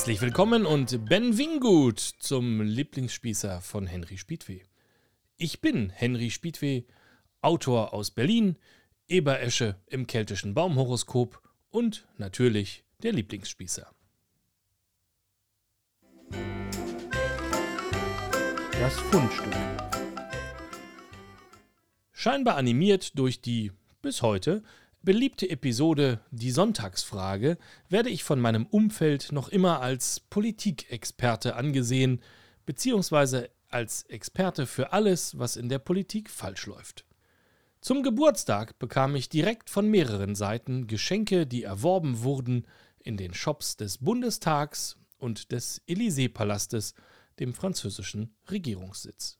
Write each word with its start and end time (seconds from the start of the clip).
Herzlich 0.00 0.22
willkommen 0.22 0.64
und 0.64 1.10
Benvingut 1.10 2.00
zum 2.00 2.62
Lieblingsspießer 2.62 3.60
von 3.60 3.86
Henry 3.86 4.16
Spiedweh. 4.16 4.62
Ich 5.36 5.60
bin 5.60 5.90
Henry 5.90 6.30
Spiedweh, 6.30 6.84
Autor 7.42 7.92
aus 7.92 8.10
Berlin, 8.10 8.56
Eberesche 9.08 9.76
im 9.88 10.06
keltischen 10.06 10.54
Baumhoroskop 10.54 11.42
und 11.68 12.08
natürlich 12.16 12.82
der 13.02 13.12
Lieblingsspießer. 13.12 13.90
Das 18.80 18.98
Fundstück. 18.98 19.54
Scheinbar 22.12 22.56
animiert 22.56 23.18
durch 23.18 23.42
die 23.42 23.70
bis 24.00 24.22
heute 24.22 24.62
beliebte 25.02 25.48
Episode 25.48 26.20
Die 26.30 26.50
Sonntagsfrage 26.50 27.58
werde 27.88 28.10
ich 28.10 28.24
von 28.24 28.40
meinem 28.40 28.66
Umfeld 28.66 29.32
noch 29.32 29.48
immer 29.48 29.80
als 29.80 30.20
Politikexperte 30.20 31.56
angesehen, 31.56 32.20
beziehungsweise 32.66 33.50
als 33.68 34.02
Experte 34.04 34.66
für 34.66 34.92
alles, 34.92 35.38
was 35.38 35.56
in 35.56 35.68
der 35.68 35.78
Politik 35.78 36.28
falsch 36.28 36.66
läuft. 36.66 37.04
Zum 37.80 38.02
Geburtstag 38.02 38.78
bekam 38.78 39.16
ich 39.16 39.30
direkt 39.30 39.70
von 39.70 39.88
mehreren 39.88 40.34
Seiten 40.34 40.86
Geschenke, 40.86 41.46
die 41.46 41.62
erworben 41.62 42.22
wurden 42.22 42.66
in 42.98 43.16
den 43.16 43.32
Shops 43.32 43.76
des 43.76 43.98
Bundestags 43.98 44.98
und 45.16 45.50
des 45.52 45.80
Élysée-Palastes, 45.88 46.94
dem 47.38 47.54
französischen 47.54 48.34
Regierungssitz. 48.50 49.38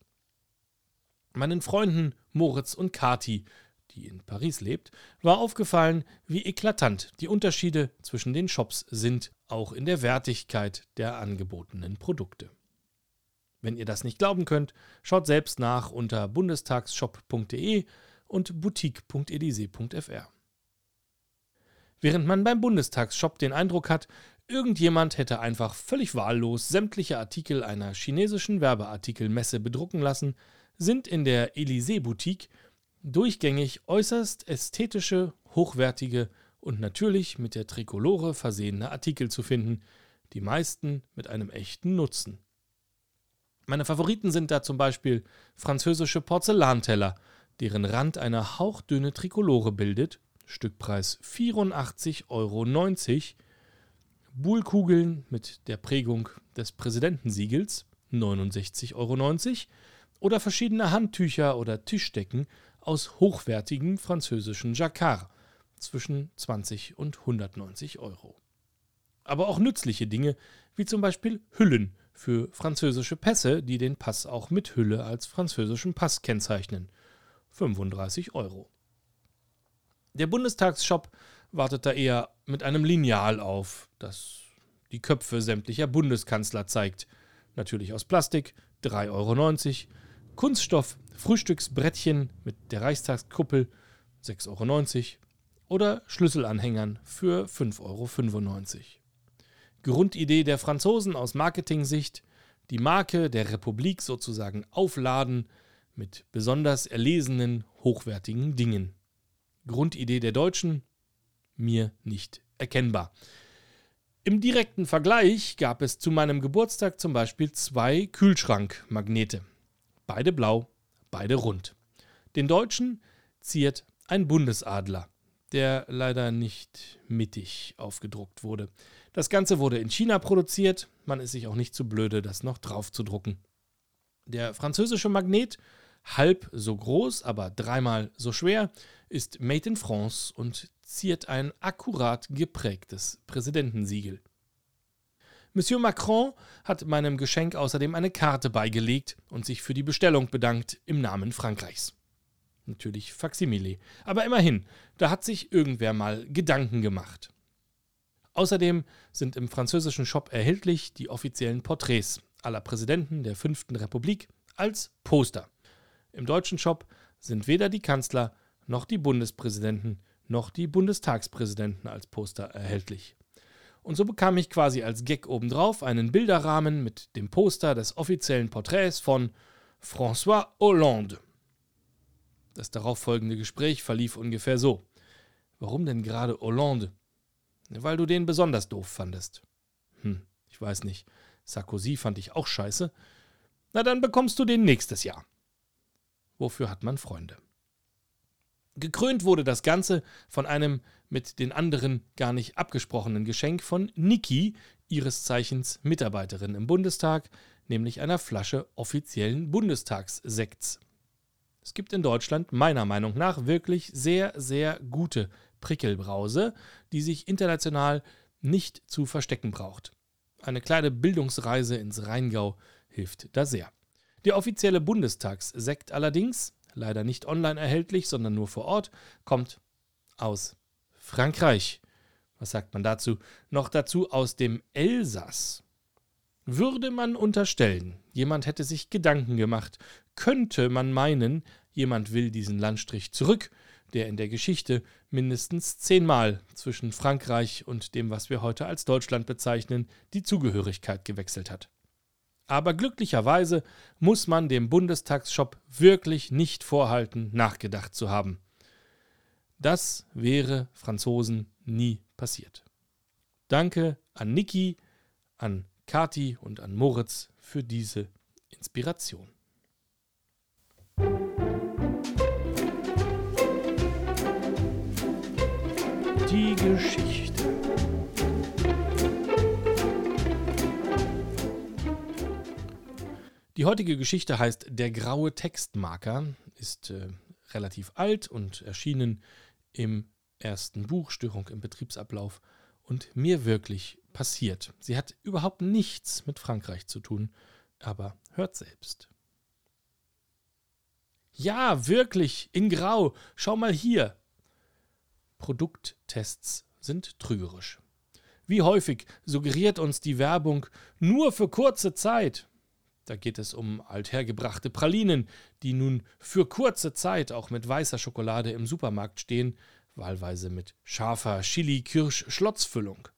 Meinen 1.34 1.60
Freunden 1.60 2.14
Moritz 2.32 2.72
und 2.72 2.92
Kati 2.92 3.44
die 3.94 4.06
in 4.06 4.20
Paris 4.20 4.60
lebt, 4.60 4.90
war 5.22 5.38
aufgefallen, 5.38 6.04
wie 6.26 6.44
eklatant 6.44 7.12
die 7.20 7.28
Unterschiede 7.28 7.90
zwischen 8.02 8.32
den 8.32 8.48
Shops 8.48 8.86
sind, 8.90 9.32
auch 9.48 9.72
in 9.72 9.84
der 9.84 10.02
Wertigkeit 10.02 10.84
der 10.96 11.18
angebotenen 11.18 11.96
Produkte. 11.96 12.50
Wenn 13.60 13.76
ihr 13.76 13.84
das 13.84 14.04
nicht 14.04 14.18
glauben 14.18 14.44
könnt, 14.44 14.72
schaut 15.02 15.26
selbst 15.26 15.58
nach 15.58 15.90
unter 15.90 16.28
bundestagsshop.de 16.28 17.84
und 18.26 18.60
boutique.elysee.fr. 18.60 20.32
Während 22.00 22.26
man 22.26 22.44
beim 22.44 22.60
Bundestagsshop 22.60 23.38
den 23.38 23.52
Eindruck 23.52 23.90
hat, 23.90 24.08
irgendjemand 24.46 25.18
hätte 25.18 25.40
einfach 25.40 25.74
völlig 25.74 26.14
wahllos 26.14 26.68
sämtliche 26.68 27.18
Artikel 27.18 27.62
einer 27.62 27.92
chinesischen 27.94 28.60
Werbeartikelmesse 28.60 29.60
bedrucken 29.60 30.00
lassen, 30.00 30.34
sind 30.78 31.06
in 31.06 31.24
der 31.24 31.58
Elysee-Boutique 31.58 32.48
Durchgängig 33.02 33.80
äußerst 33.86 34.46
ästhetische, 34.46 35.32
hochwertige 35.54 36.28
und 36.60 36.80
natürlich 36.80 37.38
mit 37.38 37.54
der 37.54 37.66
Trikolore 37.66 38.34
versehene 38.34 38.92
Artikel 38.92 39.30
zu 39.30 39.42
finden, 39.42 39.80
die 40.34 40.42
meisten 40.42 41.02
mit 41.14 41.26
einem 41.26 41.48
echten 41.48 41.96
Nutzen. 41.96 42.38
Meine 43.66 43.86
Favoriten 43.86 44.30
sind 44.32 44.50
da 44.50 44.62
zum 44.62 44.76
Beispiel 44.76 45.24
französische 45.56 46.20
Porzellanteller, 46.20 47.14
deren 47.60 47.86
Rand 47.86 48.18
eine 48.18 48.58
hauchdünne 48.58 49.14
Trikolore 49.14 49.72
bildet, 49.72 50.20
Stückpreis 50.44 51.20
84,90 51.22 52.24
Euro, 52.28 52.64
Buhlkugeln 54.34 55.24
mit 55.30 55.66
der 55.68 55.78
Prägung 55.78 56.28
des 56.54 56.72
Präsidentensiegels 56.72 57.86
69,90 58.12 58.94
Euro 58.94 59.16
oder 60.20 60.38
verschiedene 60.38 60.90
Handtücher 60.90 61.56
oder 61.56 61.84
Tischdecken 61.84 62.46
aus 62.90 63.20
hochwertigem 63.20 63.98
französischen 63.98 64.74
Jacquard 64.74 65.28
zwischen 65.78 66.32
20 66.34 66.98
und 66.98 67.20
190 67.20 68.00
Euro. 68.00 68.34
Aber 69.22 69.46
auch 69.46 69.60
nützliche 69.60 70.08
Dinge, 70.08 70.36
wie 70.74 70.86
zum 70.86 71.00
Beispiel 71.00 71.40
Hüllen 71.52 71.94
für 72.12 72.48
französische 72.50 73.14
Pässe, 73.14 73.62
die 73.62 73.78
den 73.78 73.94
Pass 73.94 74.26
auch 74.26 74.50
mit 74.50 74.74
Hülle 74.74 75.04
als 75.04 75.26
französischen 75.26 75.94
Pass 75.94 76.22
kennzeichnen. 76.22 76.90
35 77.50 78.34
Euro. 78.34 78.68
Der 80.14 80.26
Bundestagsshop 80.26 81.12
wartet 81.52 81.86
da 81.86 81.92
eher 81.92 82.30
mit 82.46 82.64
einem 82.64 82.84
Lineal 82.84 83.38
auf, 83.38 83.88
das 84.00 84.40
die 84.90 85.00
Köpfe 85.00 85.40
sämtlicher 85.42 85.86
Bundeskanzler 85.86 86.66
zeigt. 86.66 87.06
Natürlich 87.54 87.92
aus 87.92 88.04
Plastik, 88.04 88.52
3,90 88.82 89.12
Euro. 89.12 89.94
Kunststoff 90.36 90.96
Frühstücksbrettchen 91.14 92.30
mit 92.44 92.56
der 92.72 92.82
Reichstagskuppel 92.82 93.68
6,90 94.24 94.48
Euro 94.48 95.20
oder 95.68 96.02
Schlüsselanhängern 96.06 96.98
für 97.04 97.44
5,95 97.44 97.80
Euro. 97.80 98.84
Grundidee 99.82 100.44
der 100.44 100.58
Franzosen 100.58 101.16
aus 101.16 101.34
Marketing-Sicht, 101.34 102.22
die 102.70 102.78
Marke 102.78 103.30
der 103.30 103.52
Republik 103.52 104.02
sozusagen 104.02 104.64
aufladen 104.70 105.48
mit 105.94 106.24
besonders 106.32 106.86
erlesenen, 106.86 107.64
hochwertigen 107.84 108.56
Dingen. 108.56 108.94
Grundidee 109.66 110.20
der 110.20 110.32
Deutschen, 110.32 110.82
mir 111.56 111.92
nicht 112.02 112.42
erkennbar. 112.58 113.12
Im 114.24 114.40
direkten 114.40 114.86
Vergleich 114.86 115.56
gab 115.56 115.82
es 115.82 115.98
zu 115.98 116.10
meinem 116.10 116.40
Geburtstag 116.40 117.00
zum 117.00 117.12
Beispiel 117.12 117.52
zwei 117.52 118.06
Kühlschrankmagnete. 118.06 119.42
Beide 120.12 120.32
blau, 120.32 120.66
beide 121.12 121.36
rund. 121.36 121.76
Den 122.34 122.48
deutschen 122.48 123.00
ziert 123.38 123.84
ein 124.08 124.26
Bundesadler, 124.26 125.08
der 125.52 125.86
leider 125.86 126.32
nicht 126.32 126.98
mittig 127.06 127.74
aufgedruckt 127.76 128.42
wurde. 128.42 128.70
Das 129.12 129.30
Ganze 129.30 129.60
wurde 129.60 129.78
in 129.78 129.88
China 129.88 130.18
produziert, 130.18 130.88
man 131.04 131.20
ist 131.20 131.30
sich 131.30 131.46
auch 131.46 131.54
nicht 131.54 131.76
zu 131.76 131.88
blöde, 131.88 132.22
das 132.22 132.42
noch 132.42 132.58
drauf 132.58 132.90
zu 132.90 133.04
drucken. 133.04 133.38
Der 134.26 134.52
französische 134.52 135.08
Magnet, 135.08 135.58
halb 136.02 136.50
so 136.50 136.76
groß, 136.76 137.22
aber 137.22 137.48
dreimal 137.48 138.10
so 138.16 138.32
schwer, 138.32 138.72
ist 139.08 139.38
Made 139.38 139.68
in 139.68 139.76
France 139.76 140.34
und 140.34 140.72
ziert 140.82 141.28
ein 141.28 141.52
akkurat 141.60 142.26
geprägtes 142.30 143.20
Präsidentensiegel. 143.28 144.20
Monsieur 145.52 145.80
Macron 145.80 146.32
hat 146.62 146.86
meinem 146.86 147.16
Geschenk 147.16 147.56
außerdem 147.56 147.96
eine 147.96 148.10
Karte 148.10 148.50
beigelegt 148.50 149.16
und 149.30 149.44
sich 149.44 149.62
für 149.62 149.74
die 149.74 149.82
Bestellung 149.82 150.30
bedankt 150.30 150.80
im 150.86 151.00
Namen 151.00 151.32
Frankreichs. 151.32 151.92
Natürlich 152.66 153.12
Faximile, 153.12 153.78
aber 154.04 154.24
immerhin, 154.24 154.64
da 154.96 155.10
hat 155.10 155.24
sich 155.24 155.50
irgendwer 155.50 155.92
mal 155.92 156.24
Gedanken 156.28 156.82
gemacht. 156.82 157.30
Außerdem 158.32 158.84
sind 159.10 159.34
im 159.34 159.48
französischen 159.48 160.06
Shop 160.06 160.32
erhältlich 160.32 160.94
die 160.94 161.10
offiziellen 161.10 161.62
Porträts 161.62 162.20
aller 162.42 162.60
Präsidenten 162.60 163.24
der 163.24 163.34
Fünften 163.34 163.74
Republik 163.74 164.28
als 164.54 164.92
Poster. 165.02 165.50
Im 166.12 166.26
deutschen 166.26 166.58
Shop 166.58 166.86
sind 167.18 167.48
weder 167.48 167.68
die 167.68 167.82
Kanzler 167.82 168.34
noch 168.66 168.84
die 168.84 168.98
Bundespräsidenten 168.98 170.00
noch 170.28 170.50
die 170.50 170.68
Bundestagspräsidenten 170.68 171.88
als 171.88 172.06
Poster 172.06 172.44
erhältlich. 172.44 173.16
Und 173.82 173.94
so 173.96 174.04
bekam 174.04 174.36
ich 174.36 174.50
quasi 174.50 174.82
als 174.82 175.04
Gag 175.04 175.26
obendrauf 175.26 175.82
einen 175.82 176.12
Bilderrahmen 176.12 176.84
mit 176.84 177.14
dem 177.16 177.30
Poster 177.30 177.74
des 177.74 177.96
offiziellen 177.96 178.50
Porträts 178.50 179.00
von 179.00 179.30
François 179.82 180.48
Hollande. 180.60 181.18
Das 182.54 182.70
darauffolgende 182.70 183.36
Gespräch 183.36 183.82
verlief 183.82 184.16
ungefähr 184.16 184.58
so. 184.58 184.86
Warum 185.58 185.86
denn 185.86 186.02
gerade 186.02 186.38
Hollande? 186.40 186.92
Weil 187.70 187.96
du 187.96 188.06
den 188.06 188.26
besonders 188.26 188.68
doof 188.68 188.86
fandest. 188.86 189.42
Hm, 190.02 190.22
ich 190.48 190.60
weiß 190.60 190.84
nicht. 190.84 191.06
Sarkozy 191.44 191.96
fand 191.96 192.18
ich 192.18 192.32
auch 192.32 192.46
scheiße. 192.46 192.92
Na, 193.72 193.82
dann 193.82 194.00
bekommst 194.00 194.38
du 194.38 194.44
den 194.44 194.64
nächstes 194.64 195.04
Jahr. 195.04 195.24
Wofür 196.38 196.68
hat 196.68 196.82
man 196.82 196.98
Freunde? 196.98 197.38
Gekrönt 198.76 199.24
wurde 199.24 199.44
das 199.44 199.62
Ganze 199.62 200.02
von 200.28 200.46
einem 200.46 200.80
mit 201.10 201.38
den 201.38 201.52
anderen 201.52 202.02
gar 202.16 202.32
nicht 202.32 202.56
abgesprochenen 202.56 203.24
Geschenk 203.24 203.62
von 203.62 203.92
Niki, 203.94 204.54
ihres 204.88 205.24
Zeichens 205.24 205.80
Mitarbeiterin 205.82 206.54
im 206.54 206.66
Bundestag, 206.66 207.28
nämlich 207.68 208.00
einer 208.00 208.18
Flasche 208.18 208.66
offiziellen 208.74 209.50
Bundestagssekts. 209.50 210.80
Es 211.62 211.74
gibt 211.74 211.92
in 211.92 212.02
Deutschland 212.02 212.52
meiner 212.52 212.84
Meinung 212.84 213.14
nach 213.14 213.44
wirklich 213.46 213.90
sehr, 213.92 214.32
sehr 214.36 214.80
gute 214.90 215.28
Prickelbrause, 215.60 216.54
die 216.92 217.02
sich 217.02 217.28
international 217.28 218.02
nicht 218.40 218.82
zu 218.86 219.04
verstecken 219.04 219.50
braucht. 219.50 219.92
Eine 220.40 220.60
kleine 220.60 220.90
Bildungsreise 220.90 221.76
ins 221.76 222.06
Rheingau 222.06 222.56
hilft 222.88 223.28
da 223.36 223.44
sehr. 223.44 223.70
Der 224.24 224.36
offizielle 224.36 224.80
Bundestagssekt 224.80 225.92
allerdings 225.92 226.54
leider 226.74 227.04
nicht 227.04 227.26
online 227.26 227.60
erhältlich, 227.60 228.08
sondern 228.08 228.34
nur 228.34 228.48
vor 228.48 228.64
Ort, 228.64 228.90
kommt 229.24 229.60
aus 230.16 230.56
Frankreich. 231.10 231.80
Was 232.38 232.52
sagt 232.52 232.72
man 232.72 232.84
dazu? 232.84 233.18
Noch 233.50 233.68
dazu 233.68 234.12
aus 234.12 234.36
dem 234.36 234.62
Elsass. 234.74 235.64
Würde 236.46 236.92
man 236.92 237.16
unterstellen, 237.16 237.96
jemand 238.12 238.46
hätte 238.46 238.62
sich 238.62 238.90
Gedanken 238.90 239.36
gemacht, 239.36 239.78
könnte 240.14 240.68
man 240.68 240.92
meinen, 240.92 241.42
jemand 241.72 242.12
will 242.12 242.30
diesen 242.30 242.60
Landstrich 242.60 243.10
zurück, 243.12 243.50
der 243.92 244.06
in 244.06 244.16
der 244.16 244.28
Geschichte 244.28 244.84
mindestens 245.10 245.78
zehnmal 245.78 246.40
zwischen 246.54 246.92
Frankreich 246.92 247.66
und 247.66 247.96
dem, 247.96 248.10
was 248.10 248.30
wir 248.30 248.40
heute 248.40 248.66
als 248.66 248.84
Deutschland 248.84 249.26
bezeichnen, 249.26 249.88
die 250.14 250.22
Zugehörigkeit 250.22 251.04
gewechselt 251.04 251.50
hat. 251.50 251.68
Aber 252.46 252.72
glücklicherweise 252.72 253.64
muss 253.98 254.28
man 254.28 254.48
dem 254.48 254.70
Bundestagsshop 254.70 255.58
wirklich 255.68 256.30
nicht 256.30 256.62
vorhalten, 256.62 257.30
nachgedacht 257.32 257.96
zu 257.96 258.10
haben. 258.10 258.38
Das 259.62 260.06
wäre 260.14 260.68
Franzosen 260.72 261.46
nie 261.66 262.00
passiert. 262.16 262.64
Danke 263.48 263.98
an 264.14 264.32
Niki, 264.32 264.78
an 265.36 265.66
Kati 265.86 266.38
und 266.40 266.60
an 266.60 266.74
Moritz 266.74 267.28
für 267.36 267.62
diese 267.62 268.08
Inspiration. 268.48 269.28
Die 276.30 276.56
Geschichte. 276.56 277.44
Die 283.58 283.66
heutige 283.66 283.98
Geschichte 283.98 284.38
heißt 284.38 284.68
Der 284.70 284.90
graue 284.90 285.34
Textmarker, 285.34 286.24
ist 286.54 286.88
äh, 286.88 287.08
relativ 287.52 287.92
alt 287.94 288.28
und 288.28 288.62
erschienen 288.62 289.22
im 289.72 290.10
ersten 290.38 290.86
Buch 290.86 291.10
Störung 291.10 291.48
im 291.48 291.60
Betriebsablauf 291.60 292.40
und 292.82 293.14
mir 293.14 293.44
wirklich 293.44 293.98
passiert. 294.12 294.74
Sie 294.80 294.96
hat 294.96 295.16
überhaupt 295.22 295.62
nichts 295.62 296.26
mit 296.26 296.38
Frankreich 296.38 296.86
zu 296.86 297.00
tun, 297.00 297.32
aber 297.78 298.16
hört 298.32 298.56
selbst. 298.56 299.08
Ja, 301.32 301.86
wirklich, 301.86 302.50
in 302.52 302.68
Grau. 302.68 303.14
Schau 303.36 303.56
mal 303.56 303.72
hier. 303.72 304.16
Produkttests 305.38 306.66
sind 306.80 307.18
trügerisch. 307.18 307.80
Wie 308.46 308.62
häufig 308.62 309.06
suggeriert 309.24 309.78
uns 309.78 310.00
die 310.00 310.18
Werbung 310.18 310.66
nur 310.98 311.32
für 311.32 311.48
kurze 311.48 311.94
Zeit. 311.94 312.49
Da 313.10 313.16
geht 313.16 313.40
es 313.40 313.54
um 313.54 313.80
althergebrachte 313.80 314.70
Pralinen, 314.70 315.26
die 315.64 315.72
nun 315.72 316.04
für 316.20 316.46
kurze 316.46 316.94
Zeit 316.94 317.32
auch 317.32 317.50
mit 317.50 317.66
weißer 317.66 317.98
Schokolade 317.98 318.52
im 318.52 318.68
Supermarkt 318.68 319.18
stehen, 319.18 319.58
wahlweise 319.96 320.48
mit 320.48 320.76
scharfer 320.84 321.40
Chili-Kirsch-Schlotzfüllung. 321.40 323.08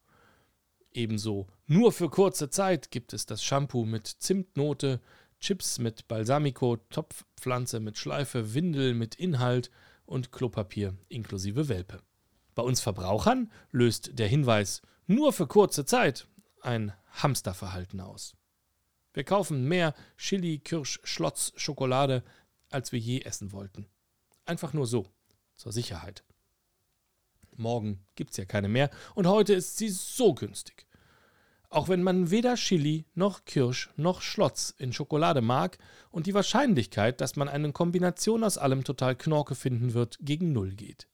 Ebenso 0.92 1.46
nur 1.66 1.92
für 1.92 2.08
kurze 2.08 2.48
Zeit 2.48 2.90
gibt 2.90 3.12
es 3.12 3.26
das 3.26 3.44
Shampoo 3.44 3.84
mit 3.84 4.06
Zimtnote, 4.06 5.02
Chips 5.40 5.78
mit 5.78 6.08
Balsamico, 6.08 6.78
Topfpflanze 6.88 7.78
mit 7.78 7.98
Schleife, 7.98 8.54
Windel 8.54 8.94
mit 8.94 9.16
Inhalt 9.16 9.70
und 10.06 10.32
Klopapier 10.32 10.96
inklusive 11.10 11.68
Welpe. 11.68 12.00
Bei 12.54 12.62
uns 12.62 12.80
Verbrauchern 12.80 13.52
löst 13.72 14.18
der 14.18 14.28
Hinweis 14.28 14.80
nur 15.06 15.34
für 15.34 15.46
kurze 15.46 15.84
Zeit 15.84 16.26
ein 16.62 16.94
Hamsterverhalten 17.10 18.00
aus. 18.00 18.34
Wir 19.14 19.24
kaufen 19.24 19.68
mehr 19.68 19.94
Chili, 20.16 20.58
Kirsch, 20.58 21.00
Schlotz, 21.04 21.52
Schokolade, 21.56 22.22
als 22.70 22.92
wir 22.92 22.98
je 22.98 23.20
essen 23.20 23.52
wollten. 23.52 23.86
Einfach 24.44 24.72
nur 24.72 24.86
so, 24.86 25.06
zur 25.56 25.72
Sicherheit. 25.72 26.24
Morgen 27.56 28.04
gibt's 28.14 28.38
ja 28.38 28.44
keine 28.44 28.68
mehr 28.68 28.90
und 29.14 29.26
heute 29.26 29.52
ist 29.52 29.76
sie 29.76 29.90
so 29.90 30.34
günstig. 30.34 30.86
Auch 31.68 31.88
wenn 31.88 32.02
man 32.02 32.30
weder 32.30 32.56
Chili 32.56 33.06
noch 33.14 33.44
Kirsch 33.46 33.90
noch 33.96 34.20
Schlotz 34.20 34.74
in 34.76 34.92
Schokolade 34.92 35.40
mag 35.40 35.78
und 36.10 36.26
die 36.26 36.34
Wahrscheinlichkeit, 36.34 37.20
dass 37.20 37.36
man 37.36 37.48
eine 37.48 37.72
Kombination 37.72 38.44
aus 38.44 38.58
allem 38.58 38.84
total 38.84 39.16
Knorke 39.16 39.54
finden 39.54 39.94
wird, 39.94 40.18
gegen 40.20 40.52
Null 40.52 40.74
geht. 40.74 41.08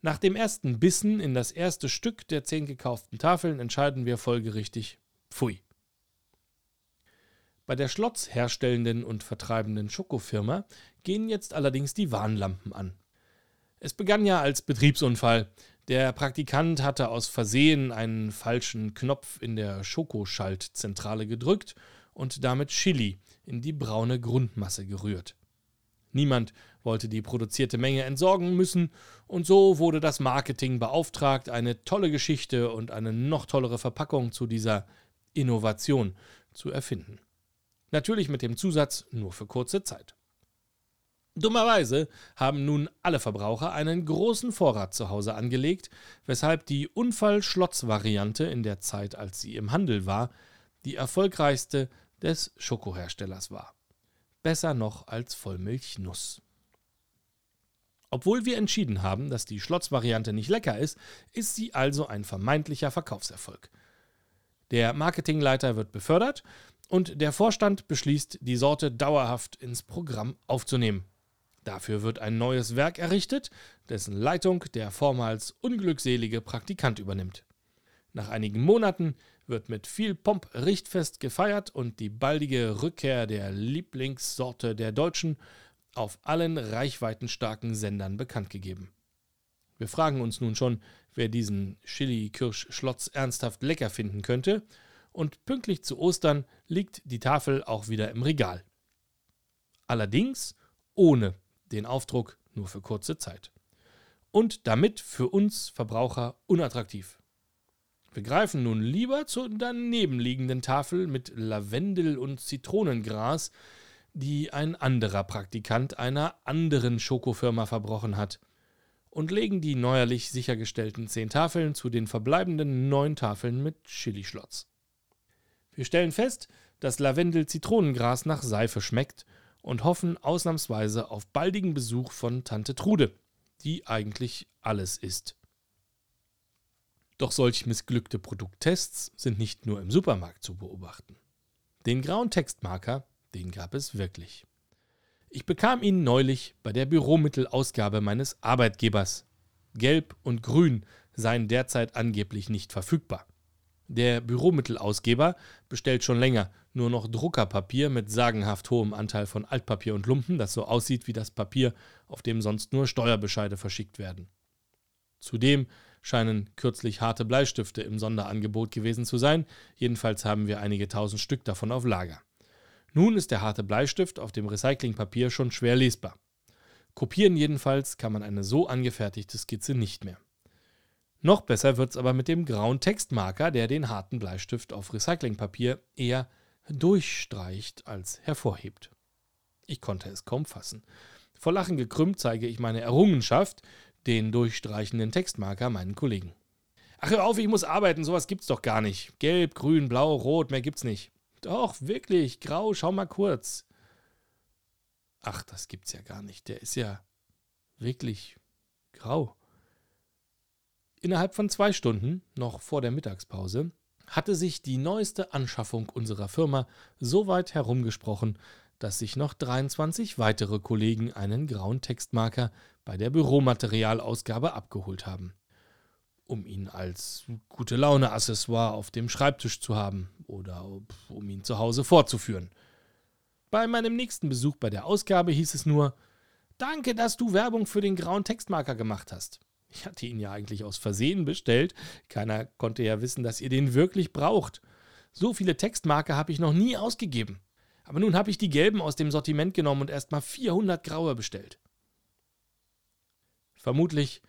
Nach 0.00 0.18
dem 0.18 0.36
ersten 0.36 0.78
Bissen 0.78 1.20
in 1.20 1.34
das 1.34 1.52
erste 1.52 1.88
Stück 1.88 2.26
der 2.28 2.44
zehn 2.44 2.66
gekauften 2.66 3.18
Tafeln 3.18 3.60
entscheiden 3.60 4.04
wir 4.06 4.18
folgerichtig 4.18 4.98
Pfui. 5.30 5.60
Bei 7.66 7.76
der 7.76 7.88
Schlotz 7.88 8.28
herstellenden 8.34 9.04
und 9.04 9.22
vertreibenden 9.22 9.88
Schokofirma 9.88 10.64
gehen 11.04 11.28
jetzt 11.28 11.54
allerdings 11.54 11.94
die 11.94 12.10
Warnlampen 12.10 12.72
an. 12.72 12.94
Es 13.78 13.94
begann 13.94 14.26
ja 14.26 14.40
als 14.40 14.62
Betriebsunfall. 14.62 15.48
Der 15.88 16.12
Praktikant 16.12 16.82
hatte 16.82 17.08
aus 17.08 17.28
Versehen 17.28 17.92
einen 17.92 18.30
falschen 18.30 18.94
Knopf 18.94 19.40
in 19.40 19.56
der 19.56 19.82
Schokoschaltzentrale 19.84 21.26
gedrückt 21.26 21.74
und 22.14 22.44
damit 22.44 22.70
Chili 22.70 23.18
in 23.44 23.60
die 23.60 23.72
braune 23.72 24.20
Grundmasse 24.20 24.86
gerührt. 24.86 25.36
Niemand 26.12 26.52
wollte 26.82 27.08
die 27.08 27.22
produzierte 27.22 27.78
Menge 27.78 28.02
entsorgen 28.02 28.54
müssen, 28.54 28.90
und 29.26 29.46
so 29.46 29.78
wurde 29.78 29.98
das 29.98 30.20
Marketing 30.20 30.78
beauftragt, 30.78 31.48
eine 31.48 31.84
tolle 31.84 32.10
Geschichte 32.10 32.70
und 32.70 32.90
eine 32.90 33.12
noch 33.12 33.46
tollere 33.46 33.78
Verpackung 33.78 34.30
zu 34.30 34.46
dieser 34.46 34.86
Innovation 35.32 36.14
zu 36.52 36.70
erfinden. 36.70 37.18
Natürlich 37.92 38.28
mit 38.28 38.42
dem 38.42 38.56
Zusatz 38.56 39.04
nur 39.12 39.32
für 39.32 39.46
kurze 39.46 39.84
Zeit. 39.84 40.16
Dummerweise 41.34 42.08
haben 42.36 42.66
nun 42.66 42.90
alle 43.02 43.20
Verbraucher 43.20 43.72
einen 43.72 44.04
großen 44.04 44.52
Vorrat 44.52 44.92
zu 44.92 45.08
Hause 45.08 45.34
angelegt, 45.34 45.88
weshalb 46.26 46.66
die 46.66 46.88
Unfall-Schlotz-Variante 46.88 48.44
in 48.44 48.62
der 48.62 48.80
Zeit, 48.80 49.14
als 49.14 49.40
sie 49.40 49.56
im 49.56 49.72
Handel 49.72 50.04
war, 50.04 50.30
die 50.84 50.96
erfolgreichste 50.96 51.88
des 52.20 52.52
Schokoherstellers 52.56 53.50
war. 53.50 53.74
Besser 54.42 54.74
noch 54.74 55.06
als 55.06 55.34
Vollmilchnuss. 55.34 56.42
Obwohl 58.10 58.44
wir 58.44 58.58
entschieden 58.58 59.02
haben, 59.02 59.30
dass 59.30 59.46
die 59.46 59.60
Schlotz-Variante 59.60 60.34
nicht 60.34 60.50
lecker 60.50 60.78
ist, 60.78 60.98
ist 61.32 61.54
sie 61.54 61.72
also 61.72 62.08
ein 62.08 62.24
vermeintlicher 62.24 62.90
Verkaufserfolg. 62.90 63.70
Der 64.70 64.92
Marketingleiter 64.92 65.76
wird 65.76 65.92
befördert 65.92 66.42
und 66.88 67.20
der 67.20 67.32
Vorstand 67.32 67.88
beschließt, 67.88 68.38
die 68.40 68.56
Sorte 68.56 68.90
dauerhaft 68.90 69.56
ins 69.56 69.82
Programm 69.82 70.36
aufzunehmen. 70.46 71.04
Dafür 71.64 72.02
wird 72.02 72.18
ein 72.18 72.38
neues 72.38 72.76
Werk 72.76 72.98
errichtet, 72.98 73.50
dessen 73.88 74.14
Leitung 74.14 74.64
der 74.74 74.90
vormals 74.90 75.52
unglückselige 75.60 76.40
Praktikant 76.40 76.98
übernimmt. 76.98 77.44
Nach 78.12 78.28
einigen 78.28 78.62
Monaten 78.62 79.14
wird 79.46 79.68
mit 79.68 79.86
viel 79.86 80.14
Pomp 80.14 80.48
Richtfest 80.54 81.20
gefeiert 81.20 81.70
und 81.70 82.00
die 82.00 82.08
baldige 82.08 82.82
Rückkehr 82.82 83.26
der 83.26 83.52
Lieblingssorte 83.52 84.74
der 84.74 84.92
Deutschen 84.92 85.36
auf 85.94 86.18
allen 86.22 86.58
reichweitenstarken 86.58 87.74
Sendern 87.74 88.16
bekannt 88.16 88.50
gegeben. 88.50 88.90
Wir 89.78 89.88
fragen 89.88 90.20
uns 90.20 90.40
nun 90.40 90.54
schon, 90.54 90.80
wer 91.14 91.28
diesen 91.28 91.78
Chili-Kirsch-Schlotz 91.84 93.10
ernsthaft 93.12 93.62
lecker 93.62 93.90
finden 93.90 94.22
könnte, 94.22 94.62
und 95.12 95.44
pünktlich 95.44 95.84
zu 95.84 95.98
Ostern 95.98 96.44
liegt 96.66 97.02
die 97.04 97.20
Tafel 97.20 97.62
auch 97.64 97.88
wieder 97.88 98.10
im 98.10 98.22
Regal. 98.22 98.64
Allerdings 99.86 100.56
ohne 100.94 101.34
den 101.70 101.86
Aufdruck 101.86 102.38
nur 102.54 102.68
für 102.68 102.80
kurze 102.80 103.18
Zeit. 103.18 103.50
Und 104.30 104.66
damit 104.66 105.00
für 105.00 105.28
uns 105.28 105.68
Verbraucher 105.68 106.36
unattraktiv. 106.46 107.18
Wir 108.12 108.22
greifen 108.22 108.62
nun 108.62 108.82
lieber 108.82 109.26
zur 109.26 109.48
danebenliegenden 109.48 110.60
Tafel 110.60 111.06
mit 111.06 111.32
Lavendel 111.34 112.18
und 112.18 112.40
Zitronengras, 112.40 113.52
die 114.12 114.52
ein 114.52 114.76
anderer 114.76 115.24
Praktikant 115.24 115.98
einer 115.98 116.34
anderen 116.44 116.98
Schokofirma 116.98 117.64
verbrochen 117.64 118.16
hat, 118.16 118.38
und 119.08 119.30
legen 119.30 119.60
die 119.60 119.74
neuerlich 119.74 120.30
sichergestellten 120.30 121.06
zehn 121.06 121.28
Tafeln 121.28 121.74
zu 121.74 121.90
den 121.90 122.06
verbleibenden 122.06 122.88
neun 122.88 123.14
Tafeln 123.16 123.62
mit 123.62 123.82
Chilischlotz. 123.84 124.71
Wir 125.74 125.84
stellen 125.84 126.12
fest, 126.12 126.48
dass 126.80 126.98
Lavendel-Zitronengras 126.98 128.26
nach 128.26 128.42
Seife 128.42 128.80
schmeckt 128.80 129.24
und 129.62 129.84
hoffen 129.84 130.18
ausnahmsweise 130.18 131.10
auf 131.10 131.26
baldigen 131.28 131.74
Besuch 131.74 132.12
von 132.12 132.44
Tante 132.44 132.74
Trude, 132.74 133.14
die 133.62 133.86
eigentlich 133.86 134.48
alles 134.60 134.98
ist. 134.98 135.36
Doch 137.18 137.30
solch 137.30 137.66
missglückte 137.66 138.18
Produkttests 138.18 139.12
sind 139.16 139.38
nicht 139.38 139.64
nur 139.64 139.80
im 139.80 139.90
Supermarkt 139.90 140.42
zu 140.42 140.56
beobachten. 140.56 141.16
Den 141.86 142.02
grauen 142.02 142.30
Textmarker, 142.30 143.06
den 143.34 143.52
gab 143.52 143.74
es 143.74 143.96
wirklich. 143.96 144.46
Ich 145.30 145.46
bekam 145.46 145.82
ihn 145.82 146.02
neulich 146.02 146.56
bei 146.62 146.72
der 146.72 146.84
Büromittelausgabe 146.84 148.00
meines 148.00 148.42
Arbeitgebers. 148.42 149.24
Gelb 149.74 150.16
und 150.22 150.42
Grün 150.42 150.84
seien 151.14 151.48
derzeit 151.48 151.96
angeblich 151.96 152.48
nicht 152.48 152.72
verfügbar. 152.72 153.26
Der 153.92 154.22
Büromittelausgeber 154.22 155.36
bestellt 155.68 156.02
schon 156.02 156.18
länger 156.18 156.50
nur 156.72 156.88
noch 156.88 157.06
Druckerpapier 157.06 157.90
mit 157.90 158.10
sagenhaft 158.10 158.70
hohem 158.70 158.94
Anteil 158.94 159.26
von 159.26 159.44
Altpapier 159.44 159.94
und 159.94 160.06
Lumpen, 160.06 160.38
das 160.38 160.54
so 160.54 160.64
aussieht 160.64 161.06
wie 161.06 161.12
das 161.12 161.30
Papier, 161.30 161.74
auf 162.08 162.22
dem 162.22 162.40
sonst 162.40 162.72
nur 162.72 162.86
Steuerbescheide 162.86 163.58
verschickt 163.58 163.98
werden. 163.98 164.28
Zudem 165.20 165.66
scheinen 166.00 166.48
kürzlich 166.56 167.02
harte 167.02 167.26
Bleistifte 167.26 167.82
im 167.82 167.98
Sonderangebot 167.98 168.70
gewesen 168.70 169.04
zu 169.04 169.18
sein, 169.18 169.44
jedenfalls 169.76 170.24
haben 170.24 170.46
wir 170.46 170.60
einige 170.60 170.88
tausend 170.88 171.20
Stück 171.20 171.44
davon 171.44 171.70
auf 171.70 171.84
Lager. 171.84 172.22
Nun 172.94 173.14
ist 173.14 173.30
der 173.30 173.42
harte 173.42 173.62
Bleistift 173.62 174.18
auf 174.18 174.32
dem 174.32 174.46
Recyclingpapier 174.46 175.28
schon 175.28 175.50
schwer 175.50 175.76
lesbar. 175.76 176.16
Kopieren 176.94 177.36
jedenfalls 177.36 177.98
kann 177.98 178.14
man 178.14 178.22
eine 178.22 178.42
so 178.42 178.68
angefertigte 178.68 179.36
Skizze 179.36 179.74
nicht 179.74 180.02
mehr. 180.02 180.16
Noch 181.24 181.42
besser 181.42 181.76
wird 181.76 181.90
es 181.90 181.96
aber 181.96 182.12
mit 182.12 182.26
dem 182.26 182.44
grauen 182.44 182.80
Textmarker, 182.80 183.52
der 183.52 183.68
den 183.68 183.88
harten 183.88 184.18
Bleistift 184.18 184.72
auf 184.72 184.92
Recyclingpapier 184.92 185.80
eher 185.94 186.28
durchstreicht 186.68 187.86
als 187.86 188.20
hervorhebt. 188.22 188.90
Ich 189.66 189.80
konnte 189.80 190.08
es 190.08 190.24
kaum 190.24 190.44
fassen. 190.44 190.82
Vor 191.38 191.52
Lachen 191.52 191.76
gekrümmt 191.76 192.18
zeige 192.18 192.48
ich 192.48 192.58
meine 192.58 192.80
Errungenschaft, 192.80 193.62
den 194.06 194.32
durchstreichenden 194.32 195.12
Textmarker 195.12 195.70
meinen 195.70 195.94
Kollegen. 195.94 196.34
Ach, 196.98 197.10
hör 197.10 197.24
auf, 197.24 197.38
ich 197.38 197.48
muss 197.48 197.64
arbeiten, 197.64 198.04
sowas 198.04 198.26
gibt's 198.26 198.46
doch 198.46 198.62
gar 198.62 198.80
nicht. 198.80 199.18
Gelb, 199.20 199.54
grün, 199.54 199.88
blau, 199.88 200.14
rot, 200.14 200.50
mehr 200.50 200.60
gibt's 200.60 200.84
nicht. 200.84 201.12
Doch, 201.40 201.76
wirklich, 201.80 202.40
grau, 202.40 202.74
schau 202.74 202.92
mal 202.92 203.06
kurz. 203.06 203.64
Ach, 205.22 205.42
das 205.44 205.68
gibt's 205.68 205.92
ja 205.92 206.00
gar 206.00 206.22
nicht. 206.22 206.48
Der 206.48 206.62
ist 206.62 206.74
ja 206.74 207.00
wirklich 207.76 208.36
grau. 208.92 209.36
Innerhalb 211.02 211.34
von 211.34 211.48
zwei 211.48 211.72
Stunden, 211.72 212.22
noch 212.36 212.60
vor 212.60 212.80
der 212.80 212.92
Mittagspause, 212.92 213.72
hatte 214.06 214.36
sich 214.36 214.62
die 214.62 214.78
neueste 214.78 215.34
Anschaffung 215.34 215.88
unserer 215.88 216.28
Firma 216.28 216.68
so 217.00 217.26
weit 217.26 217.54
herumgesprochen, 217.54 218.38
dass 218.78 219.00
sich 219.00 219.16
noch 219.16 219.34
23 219.34 220.18
weitere 220.18 220.60
Kollegen 220.60 221.12
einen 221.12 221.48
grauen 221.48 221.80
Textmarker 221.80 222.52
bei 222.84 222.96
der 222.96 223.10
Büromaterialausgabe 223.10 224.52
abgeholt 224.52 225.04
haben. 225.04 225.32
Um 226.24 226.46
ihn 226.46 226.68
als 226.68 227.24
gute 227.48 227.74
Laune-Accessoire 227.74 228.72
auf 228.72 228.92
dem 228.92 229.08
Schreibtisch 229.08 229.58
zu 229.58 229.74
haben 229.74 230.08
oder 230.28 230.64
um 231.08 231.28
ihn 231.28 231.42
zu 231.42 231.58
Hause 231.58 231.82
fortzuführen. 231.82 232.50
Bei 233.50 233.66
meinem 233.66 233.96
nächsten 233.96 234.28
Besuch 234.28 234.54
bei 234.56 234.70
der 234.70 234.86
Ausgabe 234.86 235.32
hieß 235.32 235.54
es 235.54 235.66
nur: 235.66 235.96
Danke, 236.58 236.94
dass 236.94 237.16
du 237.16 237.32
Werbung 237.32 237.66
für 237.66 237.80
den 237.80 237.96
grauen 237.96 238.22
Textmarker 238.22 238.76
gemacht 238.76 239.10
hast. 239.10 239.40
Ich 239.72 239.86
hatte 239.86 240.06
ihn 240.06 240.20
ja 240.20 240.30
eigentlich 240.32 240.64
aus 240.64 240.76
Versehen 240.76 241.24
bestellt. 241.24 241.74
Keiner 242.08 242.44
konnte 242.44 242.82
ja 242.82 243.00
wissen, 243.00 243.24
dass 243.24 243.40
ihr 243.40 243.48
den 243.48 243.74
wirklich 243.74 244.12
braucht. 244.12 244.60
So 245.12 245.34
viele 245.34 245.56
Textmarker 245.56 246.16
habe 246.16 246.32
ich 246.32 246.38
noch 246.38 246.52
nie 246.52 246.76
ausgegeben. 246.76 247.40
Aber 247.84 247.98
nun 247.98 248.14
habe 248.14 248.30
ich 248.30 248.38
die 248.38 248.50
gelben 248.50 248.80
aus 248.80 248.96
dem 248.96 249.10
Sortiment 249.10 249.54
genommen 249.54 249.82
und 249.82 249.90
erst 249.90 250.12
mal 250.12 250.20
400 250.20 250.84
graue 250.84 251.14
bestellt. 251.14 251.58
Vermutlich 253.54 254.22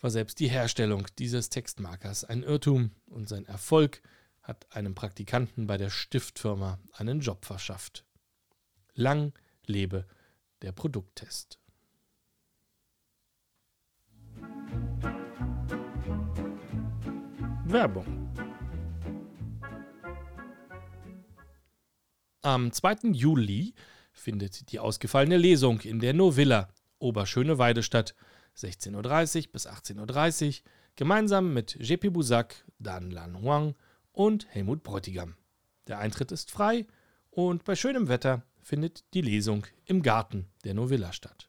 war 0.00 0.10
selbst 0.10 0.38
die 0.40 0.48
Herstellung 0.48 1.06
dieses 1.18 1.50
Textmarkers 1.50 2.24
ein 2.24 2.42
Irrtum 2.42 2.90
und 3.06 3.28
sein 3.28 3.46
Erfolg 3.46 4.02
hat 4.42 4.66
einem 4.74 4.94
Praktikanten 4.94 5.66
bei 5.66 5.76
der 5.76 5.90
Stiftfirma 5.90 6.78
einen 6.92 7.20
Job 7.20 7.44
verschafft. 7.44 8.04
Lang 8.94 9.32
lebe 9.66 10.06
der 10.62 10.72
Produkttest. 10.72 11.58
Werbung. 17.68 18.06
Am 22.42 22.70
2. 22.70 23.10
Juli 23.10 23.74
findet 24.12 24.70
die 24.70 24.78
ausgefallene 24.78 25.36
Lesung 25.36 25.80
in 25.80 25.98
der 25.98 26.14
Novilla 26.14 26.68
Oberschöneweide 27.00 27.82
statt. 27.82 28.14
16.30 28.56 29.46
Uhr 29.46 29.52
bis 29.52 29.66
18.30 29.66 30.46
Uhr, 30.46 30.54
gemeinsam 30.94 31.52
mit 31.52 31.76
JP 31.80 32.10
Busak, 32.10 32.64
Dan 32.78 33.10
Lan 33.10 33.42
Huang 33.42 33.74
und 34.12 34.46
Helmut 34.48 34.84
Bräutigam. 34.84 35.34
Der 35.88 35.98
Eintritt 35.98 36.30
ist 36.30 36.52
frei 36.52 36.86
und 37.30 37.64
bei 37.64 37.74
schönem 37.74 38.06
Wetter 38.06 38.42
findet 38.62 39.12
die 39.12 39.22
Lesung 39.22 39.66
im 39.86 40.02
Garten 40.02 40.46
der 40.64 40.74
Novilla 40.74 41.12
statt. 41.12 41.45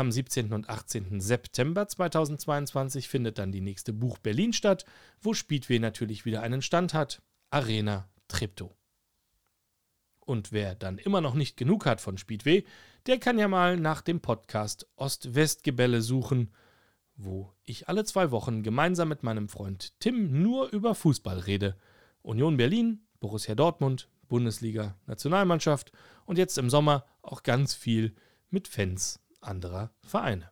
Am 0.00 0.10
17. 0.10 0.54
und 0.54 0.70
18. 0.70 1.20
September 1.20 1.86
2022 1.86 3.06
findet 3.06 3.36
dann 3.36 3.52
die 3.52 3.60
nächste 3.60 3.92
Buch 3.92 4.16
Berlin 4.16 4.54
statt, 4.54 4.86
wo 5.20 5.34
Speedway 5.34 5.78
natürlich 5.78 6.24
wieder 6.24 6.40
einen 6.40 6.62
Stand 6.62 6.94
hat. 6.94 7.20
Arena 7.50 8.08
Tripto. 8.26 8.74
Und 10.20 10.52
wer 10.52 10.74
dann 10.74 10.96
immer 10.96 11.20
noch 11.20 11.34
nicht 11.34 11.58
genug 11.58 11.84
hat 11.84 12.00
von 12.00 12.16
Speedway, 12.16 12.64
der 13.04 13.18
kann 13.18 13.38
ja 13.38 13.46
mal 13.46 13.76
nach 13.76 14.00
dem 14.00 14.20
Podcast 14.20 14.88
Ost-West-Gebälle 14.96 16.00
suchen, 16.00 16.50
wo 17.14 17.52
ich 17.64 17.90
alle 17.90 18.04
zwei 18.04 18.30
Wochen 18.30 18.62
gemeinsam 18.62 19.10
mit 19.10 19.22
meinem 19.22 19.50
Freund 19.50 20.00
Tim 20.00 20.40
nur 20.40 20.70
über 20.70 20.94
Fußball 20.94 21.40
rede. 21.40 21.76
Union 22.22 22.56
Berlin, 22.56 23.06
Borussia 23.20 23.54
Dortmund, 23.54 24.08
Bundesliga, 24.28 24.96
Nationalmannschaft 25.04 25.92
und 26.24 26.38
jetzt 26.38 26.56
im 26.56 26.70
Sommer 26.70 27.04
auch 27.20 27.42
ganz 27.42 27.74
viel 27.74 28.14
mit 28.48 28.66
Fans 28.66 29.20
anderer 29.40 29.90
Vereine. 30.02 30.50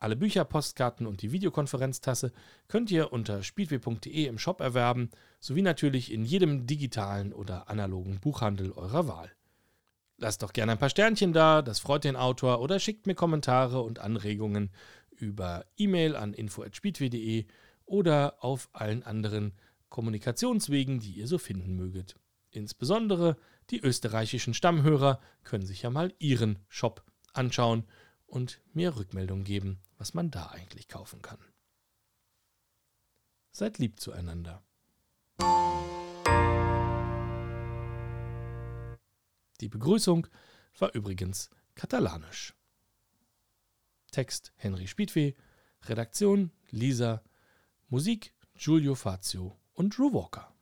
Alle 0.00 0.14
Bücher, 0.14 0.44
Postkarten 0.44 1.06
und 1.06 1.22
die 1.22 1.32
Videokonferenztasse 1.32 2.32
könnt 2.68 2.90
ihr 2.90 3.12
unter 3.12 3.42
speedway.de 3.42 4.26
im 4.26 4.38
Shop 4.38 4.60
erwerben, 4.60 5.10
sowie 5.40 5.62
natürlich 5.62 6.12
in 6.12 6.24
jedem 6.24 6.66
digitalen 6.66 7.32
oder 7.32 7.68
analogen 7.68 8.20
Buchhandel 8.20 8.70
eurer 8.72 9.08
Wahl. 9.08 9.32
Lasst 10.16 10.42
doch 10.42 10.52
gerne 10.52 10.72
ein 10.72 10.78
paar 10.78 10.90
Sternchen 10.90 11.32
da, 11.32 11.62
das 11.62 11.80
freut 11.80 12.04
den 12.04 12.16
Autor, 12.16 12.60
oder 12.60 12.78
schickt 12.78 13.06
mir 13.06 13.14
Kommentare 13.14 13.80
und 13.80 13.98
Anregungen 13.98 14.70
über 15.10 15.64
E-Mail 15.76 16.14
an 16.14 16.32
info@speedway.de 16.32 17.46
oder 17.84 18.36
auf 18.44 18.68
allen 18.72 19.02
anderen 19.02 19.52
Kommunikationswegen, 19.88 21.00
die 21.00 21.12
ihr 21.12 21.26
so 21.26 21.38
finden 21.38 21.74
möget. 21.74 22.14
Insbesondere 22.50 23.36
die 23.70 23.80
österreichischen 23.80 24.54
Stammhörer 24.54 25.20
können 25.42 25.66
sich 25.66 25.82
ja 25.82 25.90
mal 25.90 26.14
ihren 26.18 26.58
Shop 26.68 27.04
anschauen 27.38 27.84
und 28.26 28.60
mir 28.74 28.96
Rückmeldung 28.96 29.44
geben, 29.44 29.80
was 29.96 30.12
man 30.12 30.30
da 30.30 30.46
eigentlich 30.48 30.88
kaufen 30.88 31.22
kann. 31.22 31.38
Seid 33.52 33.78
lieb 33.78 33.98
zueinander. 33.98 34.62
Die 39.60 39.68
Begrüßung 39.68 40.26
war 40.78 40.94
übrigens 40.94 41.50
katalanisch. 41.74 42.54
Text 44.10 44.52
Henry 44.56 44.86
Spiedweh, 44.86 45.34
Redaktion 45.82 46.52
Lisa, 46.70 47.22
Musik 47.88 48.34
Giulio 48.54 48.94
Fazio 48.94 49.58
und 49.74 49.96
Drew 49.96 50.12
Walker. 50.12 50.52